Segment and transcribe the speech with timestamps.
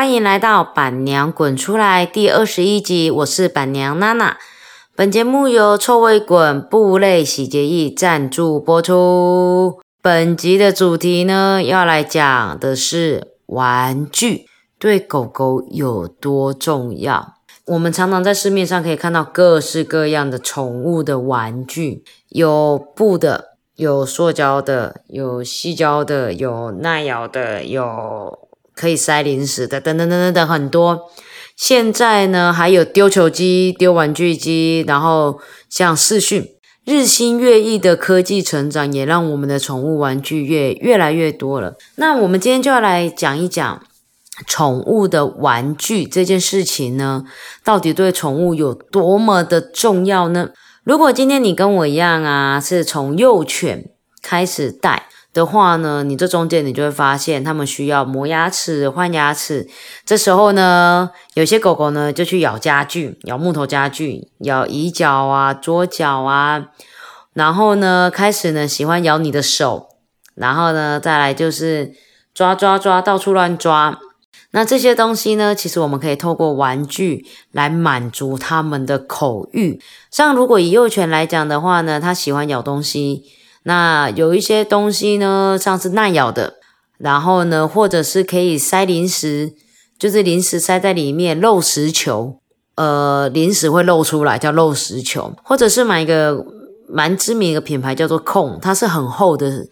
[0.00, 4.38] 欢迎来到板娘滚出来第二十一集，我是板娘娜娜。
[4.96, 9.78] 本节目由臭味滚布类洗洁液赞助播出。
[10.00, 14.46] 本集的主题呢，要来讲的是玩具
[14.78, 17.34] 对狗狗有多重要。
[17.66, 28.48] 我们常常在市面上可以看到各式各样的宠物的玩具，有布的，有塑胶的，有细胶的，有耐咬的，有。
[28.80, 31.10] 可以塞零食的，等等等等等很多。
[31.54, 36.48] 现在呢，还有丢球机、丢玩具机，然后像视讯，
[36.86, 41.74] 日新月异的科技成长，也让我们的宠物玩具越越来越多了。
[41.96, 43.82] 那我们今天就要来讲一讲
[44.46, 47.24] 宠物的玩具这件事情呢，
[47.62, 50.48] 到底对宠物有多么的重要呢？
[50.84, 53.90] 如果今天你跟我一样啊，是从幼犬
[54.22, 55.08] 开始带。
[55.32, 59.68] 的话呢，你这中间你就会发现，它们需要磨牙齿、换牙齿。
[60.04, 66.66] 这时候呢，有些狗狗呢就去咬家具，咬木头家具，咬椅脚啊、桌脚啊。
[67.32, 69.88] 然后呢，开始呢喜欢咬你的手。
[70.34, 71.92] 然后呢，再来就是
[72.34, 74.00] 抓抓抓，到处乱抓。
[74.50, 79.80] 那这些东西呢，其实我们可以透过玩具来满足它们的口欲。
[80.10, 83.22] 像如果以幼犬来讲的话呢，它喜欢咬东西。
[83.64, 86.54] 那有一些东西呢，像是耐咬的，
[86.96, 89.52] 然后呢，或者是可以塞零食，
[89.98, 92.38] 就是零食塞在里面，漏食球，
[92.76, 96.42] 呃，零食会漏出来，叫漏食球，或者是买一个
[96.88, 99.66] 蛮知名的品牌叫做控，它是很厚的，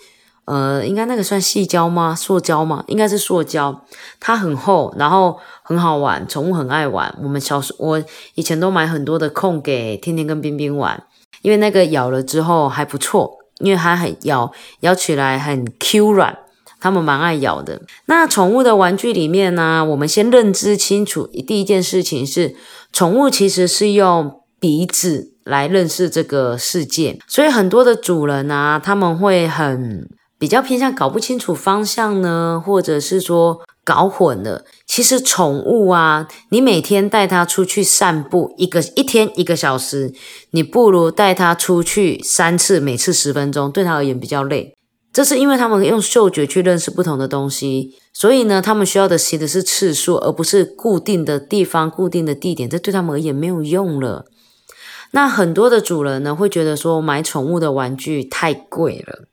[0.44, 2.14] 呃，应该那个算细胶吗？
[2.14, 2.84] 塑胶吗？
[2.89, 3.86] 应该是塑胶，
[4.20, 7.19] 它很厚，然后很好玩，宠物很爱玩。
[7.22, 11.03] 我们小时我以前都买很多的控给天天跟冰冰玩，
[11.41, 13.38] 因为那个咬了之后还不错。
[13.61, 16.39] 因为它很咬咬起来很 Q 软，
[16.81, 17.83] 它们蛮爱咬的。
[18.06, 22.55] 那宠物的玩具里面呢，我们先认知清楚，第一件事情是，
[22.93, 33.62] 宠物其实是用鼻子来认识这个世界，所以很多的主人啊，他们会很比较偏向搞不清楚方向呢，或者是说。
[33.84, 40.12] 搞混了，其实宠物啊，你每天带它出去散步一个一天一个小时，
[40.50, 44.75] 你不如带它出去三次，每次十分钟，对它而言比较累。
[45.10, 54.26] 这是因为他们用嗅觉去认识不同的东西，所以呢，他们需要的其实是次数，而不是固定的地方、固定的地点，这对他们而言没有用了。
[55.12, 59.28] 那很多的主人呢，会觉得说买宠物的玩具太贵了，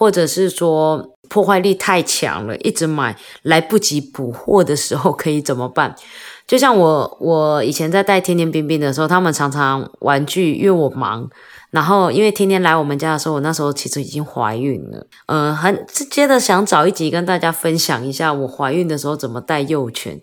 [0.00, 1.16] 或者是说。
[1.30, 5.94] 破坏力太强了，一直买来不及补货的时候可以怎么办？
[6.44, 11.30] 就像我，我以前在带天天冰冰的时候，他们常常玩具，因为我忙，
[11.70, 20.20] 然后因为天天来我们家的时候，我那时候其实已经怀孕了，嗯，很直接的想找一集跟大家分享一下我怀孕的时候怎么带幼犬，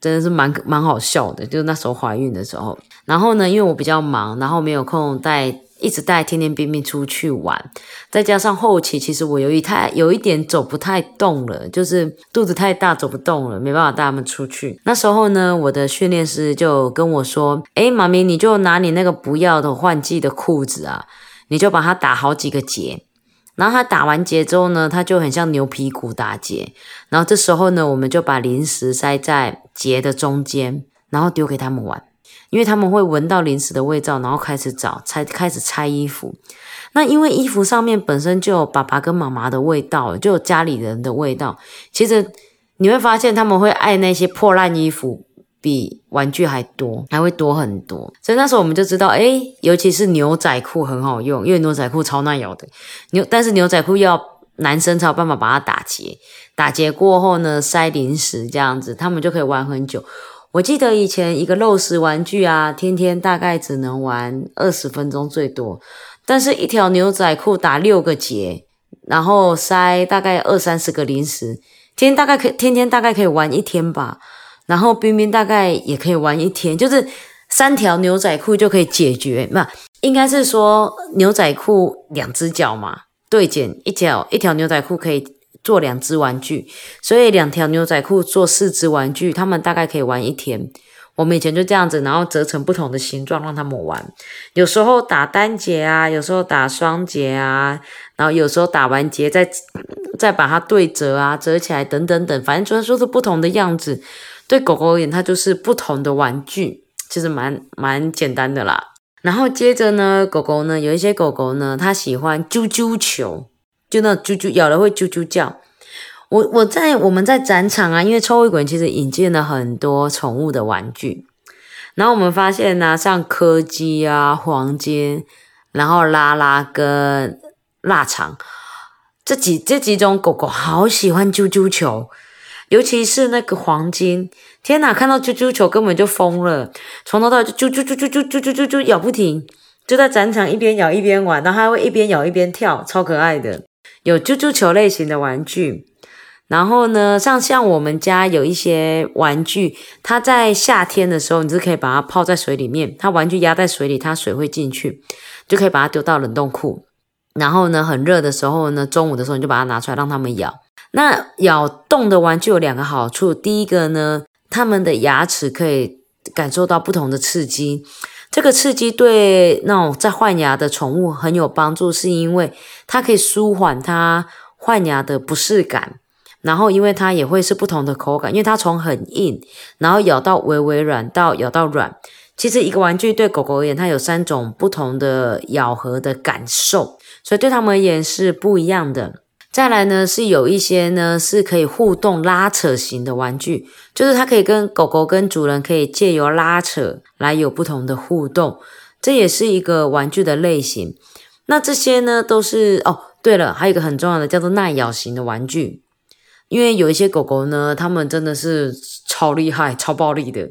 [0.00, 5.62] 真的是蛮蛮好笑的，就是那时候怀孕的时候，然后呢，因为我比较忙，然后没有空带。
[5.86, 7.70] 一直带天天冰冰出去玩，
[8.10, 14.80] 再加上后期其实我由于太有一点走不太动了，就是肚子太大走不动了，没办法带他们出去。
[14.84, 21.06] 那时候呢，我的训练师就跟我说：“哎，妈咪，你就拿你那个不要的换季的裤子啊，
[21.48, 23.04] 你就把它打好几个结。
[23.54, 26.72] 然后他打完结之后呢，他就很像牛皮鼓打结。
[27.08, 32.02] 然后这时候呢，我们就把零食塞在结的中间，然后丢给他们玩。”
[32.50, 36.34] 因为他们会闻到零食的味道，然后开始找，拆开始拆衣服。
[36.92, 41.58] 那因为衣服上面本身就有爸爸跟妈妈的味道，就有家里人的味道。
[41.92, 42.32] 其实
[42.78, 45.26] 你会发现他们会爱那些破烂衣服，
[45.60, 48.12] 比玩具还多，还会多很多。
[48.22, 52.66] 所以那时候我们就知道，哎，尤其是牛仔裤很好用，因为牛仔裤超耐咬的。
[53.10, 54.18] 牛但是牛仔裤要
[54.56, 56.16] 男生才有办法把它打结，
[56.54, 60.02] 打结过后呢，塞零食这样子，他们就可以玩很久。
[60.56, 65.78] 我记得以前一个漏食玩具啊，天天大概只能玩二十分钟最多，
[66.24, 68.64] 但是一条牛仔裤打六个结，
[69.06, 71.60] 然后塞大概二三十个零食，
[71.94, 74.18] 天大概可天天大概可以玩一天吧。
[74.66, 77.06] 然后冰冰大概也可以玩一天，就是
[77.50, 79.68] 三条牛仔裤就可以解决，那
[80.00, 82.98] 应该是说牛仔裤两只脚嘛，
[83.28, 85.35] 对剪一条一条牛仔裤可以。
[85.66, 86.68] 做两只玩具，
[87.02, 90.70] 所以两条牛仔裤做四只玩具，他们大概可以玩一天。
[91.16, 94.12] 我们以前就这样子，然后折成不同的形状让他们玩。
[94.54, 97.80] 有时候打单结啊，有时候打双结啊，
[98.14, 99.50] 然后有时候打完结再
[100.16, 104.00] 再把它对折啊，折起来等等等，反正就是不同的样子。
[104.46, 108.92] 对狗狗而言，它就是不同的玩具，其实蛮蛮简单的啦。
[109.22, 113.48] 然后接着呢，狗狗呢，有一些狗狗呢，它喜欢啾啾球。
[113.88, 115.60] 就那啾啾咬了会啾啾叫，
[116.28, 121.26] 我我在我们在展场啊，因为臭味滚其实引进了很多宠物的玩具，
[121.94, 125.24] 然后我们发现呢，像柯基啊、黄金，
[125.72, 127.40] 然后拉拉跟
[127.80, 128.36] 腊肠。
[129.24, 132.08] 这几这几种狗狗好喜欢啾啾球，
[132.68, 134.30] 尤其是那个黄金，
[134.62, 136.70] 天哪，看到啾啾球根本就疯了，
[137.04, 139.44] 从头到尾就啾啾啾啾啾啾啾啾啾咬不停，
[139.84, 143.64] 就在展场一边咬一边玩，然后还会一边咬一边跳，超可爱的，
[144.02, 145.86] 有啾啾球类型的玩具。
[146.48, 155.02] 然后呢，像像我们家有一些玩具，它在夏天的时候，你是可以把它泡在水里面，它玩具压在水里，它水会进去，
[155.48, 156.86] 就可以把它丢到冷冻库。
[157.34, 160.54] 然后呢，很热的时候呢，中午的时候你就把它拿出来让它们咬。
[160.92, 165.98] 那咬动的玩具有两个好处，第一个呢，它们的牙齿可以
[166.32, 167.82] 感受到不同的刺激，
[168.36, 172.52] 这个刺激对那种在换牙的宠物很有帮助，是因为
[172.86, 174.26] 它可以舒缓它
[174.58, 176.00] 换牙的不适感。
[176.42, 179.40] 然后，因为它也会是不同的口感，因为它从很硬，
[179.78, 181.96] 然后咬到微微软，到咬到软。
[182.36, 189.22] 其实一个玩具对狗狗而言，它有三种不同的咬合的感受，所以对它们而言是不一样的。
[189.56, 198.58] 再来呢，是有一些呢是可以互动拉扯型的玩具，就是它可以跟狗狗跟主人可以借由拉扯来有不同的互动，
[199.00, 200.94] 这也是一个玩具的类型。
[201.46, 205.82] 那这些呢都是哦，对了，还有一个很重要的叫做耐咬型的玩具。
[206.48, 208.74] 因为有一些狗狗呢，它们真的是
[209.08, 210.50] 超厉害、超暴力的，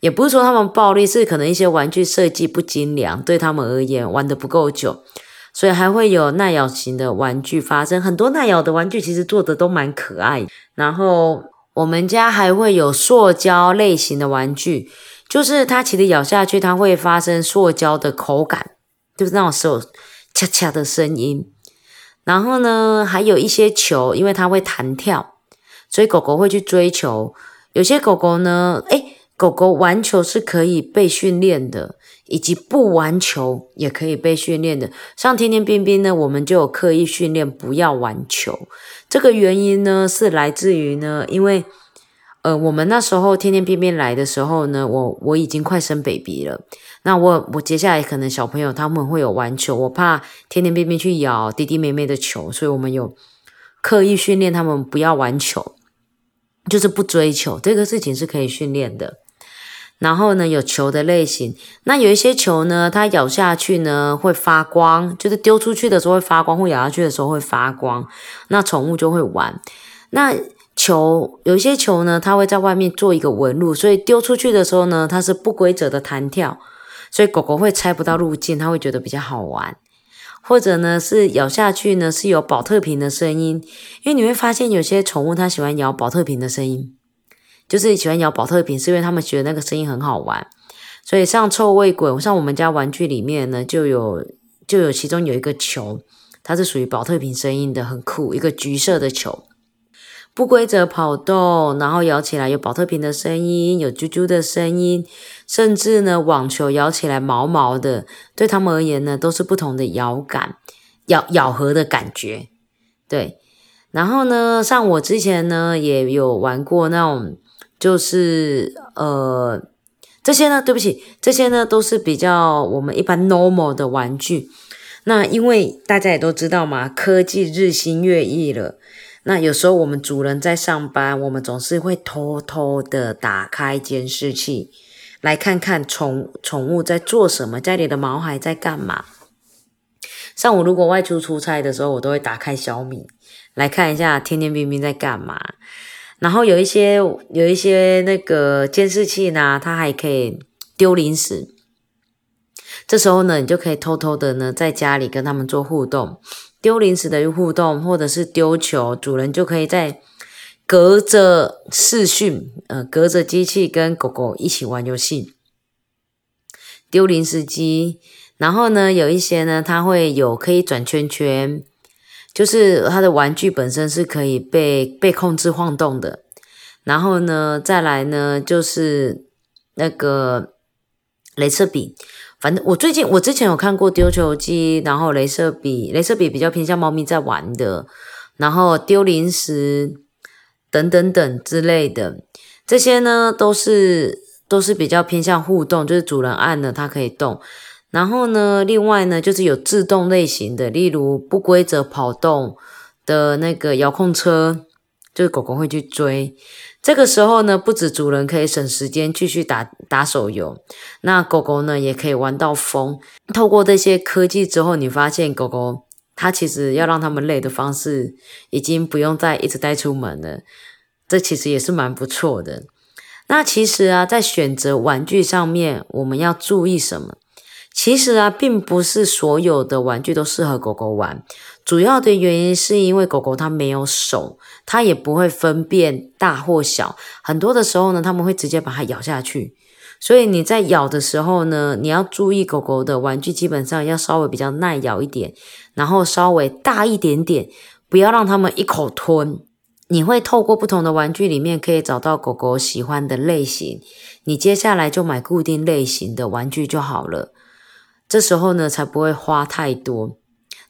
[0.00, 5.04] 也不是说它们暴力，是可能一些玩具设计不精良，对它们而言玩的不够久，
[5.54, 8.02] 所以还会有耐咬型的玩具发生。
[8.02, 10.46] 很多耐咬的玩具其实做的都蛮可爱。
[10.74, 14.90] 然后我们家还会有塑胶类型的玩具，
[15.28, 18.72] 就是它其实咬下去，它会发生塑胶的口感，
[19.16, 19.80] 就是那种手
[20.34, 21.50] 恰恰的声音。
[22.24, 25.34] 然后呢，还有一些球，因为它会弹跳，
[25.88, 27.32] 所以狗狗会去追求。
[27.74, 31.96] 有些狗狗呢，诶，狗狗玩球是可以被训练的，
[32.34, 34.90] 以及不玩球也可以被训练的。
[35.16, 38.66] 像天天冰冰呢，我们就有刻意训练不要玩球。
[39.08, 41.64] 这个原因呢，是来自于呢，因为。
[42.44, 46.60] 呃，我们那时候天天便便来的时候呢，我我已经快生 baby 了。
[47.04, 50.20] 那我我接下来可能小朋友他们会有玩球，我怕
[50.50, 53.16] 天天便便去咬弟弟妹妹的球，所以我们有
[53.80, 55.74] 刻意训练他们不要玩球，
[56.68, 59.23] 就是不追求这个事情是可以训练的。
[60.04, 68.06] 然后呢，有球的类型，那有一些球呢，它咬下去呢会发光，就是丢出去的时候会发光，或咬下去的时候会发光，
[68.48, 69.58] 那宠物就会玩。
[70.10, 70.34] 那
[70.76, 76.58] 球有一些球呢，它会在外面做一个纹路，所以丢出去的时候呢，它是不规则的弹跳，
[77.10, 79.74] 所以狗狗会猜不到路径，它会觉得比较好玩。
[80.42, 83.64] 或者呢，是咬下去呢是有保特瓶的声音，
[84.02, 86.94] 因为你会发现有些宠物它喜欢咬保特瓶的声音，
[87.68, 90.46] 就是喜欢咬保特瓶，是因为他们觉得那个声音很好玩。
[91.04, 94.24] 所以像臭味滚，像我们家玩具里面呢，就有
[94.66, 96.00] 就有其中有一个球，
[96.42, 99.44] 它是属于保特瓶声音的，很酷，一个橘色的球。
[100.32, 105.06] 不规则跑动，然后摇起来有保特瓶的声音，有啾啾的声音，
[105.46, 110.56] 甚至呢网球摇起来毛毛的，对他们而言呢都是不同的摇感、
[111.06, 112.48] 咬咬合的感觉。
[113.08, 113.38] 对，
[113.92, 117.36] 然后呢，像我之前呢也有玩过那种，
[117.84, 119.62] 就是呃
[120.22, 124.48] 这些呢，对不起，这些呢都是比较我们一般 normal 的玩具。
[125.04, 128.78] 那因为大家也都知道嘛，科技日新月异了。
[129.24, 134.70] 那有时候我们主人在上班，我们总是会偷偷的打开监视器，
[135.20, 139.04] 来看看宠宠物在做什么，家里的毛孩在干嘛。
[140.34, 143.06] 像我如果外出出差的时候，我都会打开小米
[143.52, 145.38] 来看一下天天冰冰在干嘛。
[146.18, 150.38] 然后有一些有一些那个监视器呢，它还可以
[150.76, 151.48] 丢零食。
[152.86, 156.20] 这时候呢，你就可以偷偷的呢在家里跟他们做互动。
[156.60, 160.00] 丢零食的互动，或者是丢球，主人就可以在
[160.66, 165.34] 隔着视讯，呃，隔着机器跟狗狗一起玩游戏。
[166.90, 168.00] 丢零食机，
[168.38, 171.62] 然后呢，有一些呢，它会有可以转圈圈，
[172.34, 176.24] 就是它的玩具本身是可以被被控制晃动的。
[176.82, 179.24] 然后呢，再来呢，就是
[179.76, 180.52] 那个
[181.36, 181.94] 镭射笔。
[182.38, 187.86] 反正我最近我之前有看过丢球机，然后镭射笔，镭射笔比较偏向猫咪在玩的，
[188.36, 189.94] 然后丢零食
[190.70, 192.18] 等等等之类的，
[192.66, 197.40] 这些呢都是都是比较偏向互动，就是主人按了它可以动。
[197.94, 202.56] 然后呢，另外呢就是有自动类型的，例如不规则跑动
[203.06, 204.66] 的那个遥控车，
[205.14, 206.34] 就是狗狗会去追。
[206.82, 210.58] 这个时候呢，不止主人可以省时间继续打打手游，
[211.02, 212.98] 那狗狗呢也可以玩到疯。
[213.32, 215.84] 透过这些科技之后，你发现狗狗
[216.16, 218.16] 它其实要让它们累的方式，
[218.50, 220.40] 已经不用再一直带出门了。
[221.06, 222.64] 这其实也是蛮不错的。
[223.28, 227.18] 那其实啊，在选择玩具上面，我们要注意什么？
[227.74, 231.24] 其实啊，并不是所有的玩具都适合狗狗玩。
[231.64, 236.96] 主要的原因是因为狗狗它没有手，它也不会分辨大或小。
[237.22, 239.54] 很多的时候呢，他们会直接把它咬下去。
[239.98, 245.34] 所以你在咬的时候呢，你要注意狗狗的玩具基本上要稍微比较耐咬一点，
[245.74, 247.48] 然后稍微大一点点，
[247.88, 249.40] 不要让它们一口吞。
[249.88, 253.80] 你会透过不同的玩具里面可以找到狗狗喜欢的类型，
[254.24, 257.32] 你接下来就买固定类型的玩具就好了。
[258.08, 260.16] 这时候呢，才不会花太多。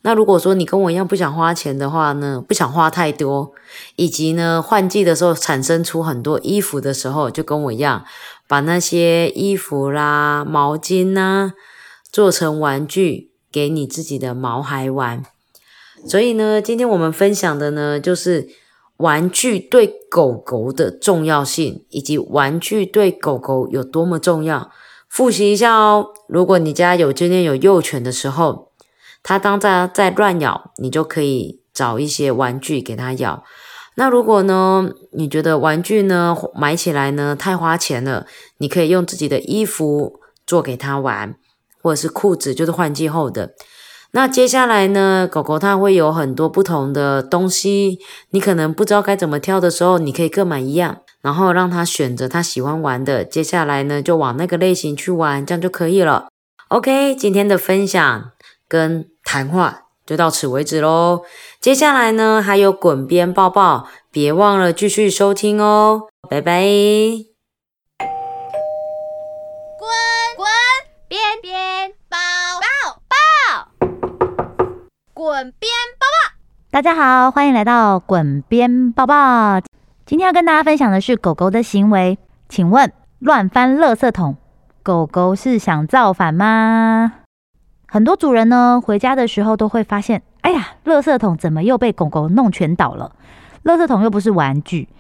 [0.02, 3.52] 那如果说你跟我一样不想花钱的话呢，不想花太多，
[3.96, 8.04] 以及呢换季的时候产生出很多衣服的时候，就跟我一样，
[8.46, 11.52] 把那些衣服啦、毛巾呐
[12.12, 15.24] 做成玩具给你自己的毛孩玩。
[16.06, 18.48] 所以呢，今天我们分享的呢，就是
[18.98, 24.70] 玩具对狗狗的重要性，以及玩具对狗狗有多么重要。
[25.14, 28.72] 复习一下哦，如果你家有今天有幼犬的时候。
[29.26, 33.42] 它当在在乱咬，你就可以找一些玩具给它咬。
[33.94, 38.26] 那如果呢，你觉得玩具呢买起来呢太花钱了，
[38.58, 41.36] 你可以用自己的衣服做给它玩，
[41.80, 43.54] 或者是裤子，就是换季后的。
[44.10, 53.24] 那接下来呢，狗狗它会有很多不同的东西，你可能不知道该怎么挑的时候，你可以各买一样，然后让他选择他喜欢玩的。
[53.24, 56.28] 接下来呢，就往那个类型去玩，这样就可以了。
[56.68, 58.30] OK，今天的分享
[58.68, 59.08] 跟。
[59.26, 61.22] 谈话就到此为止喽，
[61.58, 66.62] 接下来呢还有滚边抱抱，别忘了继续收听哦，拜拜。
[69.78, 69.88] 滚
[70.36, 70.46] 滚
[71.08, 72.18] 边边抱
[72.60, 73.88] 抱抱，
[75.14, 76.34] 滚边抱抱。
[76.70, 79.73] 大家好，欢迎来到滚边抱抱。
[80.06, 82.18] 今天要跟大家分享的是狗狗的行为，
[82.50, 84.36] 请问乱翻垃圾桶，
[84.82, 87.14] 狗狗是想造反吗？
[87.88, 93.16] 很多主人呢，回家的时候都会发现，哎呀，垃圾桶怎么又被狗狗弄全倒了？
[93.64, 94.90] 垃圾桶又不是玩具，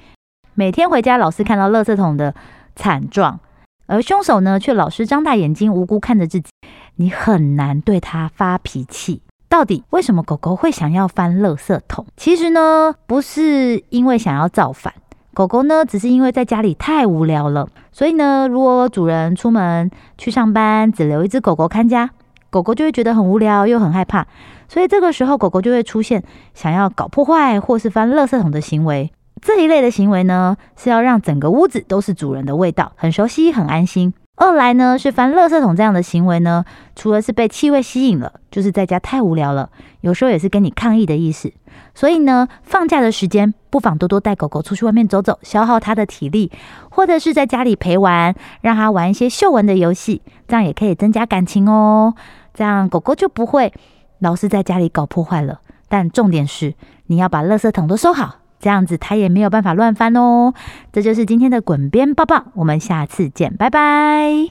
[0.54, 2.34] 每天回家老是看到垃圾桶的
[2.74, 3.40] 惨状，
[3.84, 6.50] 而凶手呢，却老是张大眼睛无辜看着自己，
[6.94, 9.20] 你很难对他发脾气。
[9.54, 12.04] 到底为什么狗狗会想要翻垃圾桶？
[12.16, 14.92] 其实呢，不是因为想要造反，
[15.32, 17.68] 狗狗呢，只是因为在家里太无聊了。
[17.92, 22.10] 所以呢，如果主人出门去上班，只留一只狗狗看家。
[22.50, 24.26] 狗狗就会觉得很无聊，又很害怕，
[24.66, 29.12] 所以这个时候狗狗就会出现想要搞破坏或是翻垃圾桶的行为。
[29.40, 34.14] 这一类的行为呢，是要让整个屋子都是主人的味道，很熟悉，很安心。
[34.36, 36.64] 二来呢，是翻垃圾桶这样的行为呢，
[36.96, 41.52] 除了是被气味吸引了，就是在家太无聊了，有时候也是跟你抗议的意思。
[41.94, 46.50] 所以呢，放假的时间不妨多多带狗狗出去外面走走，消耗它的体力，
[46.90, 52.14] 或者是在家里陪玩，让它玩一些嗅闻的游戏，这样也可以增加感情哦。
[52.52, 53.72] 这样狗狗就不会
[54.18, 55.60] 老是在家里搞破坏了。
[55.88, 56.74] 但重点是
[57.06, 60.54] 你要把垃圾桶都收好，这样子它也没有办法乱翻哦。
[60.90, 64.48] 这就是今天的滚边抱抱，我们下次见，拜拜。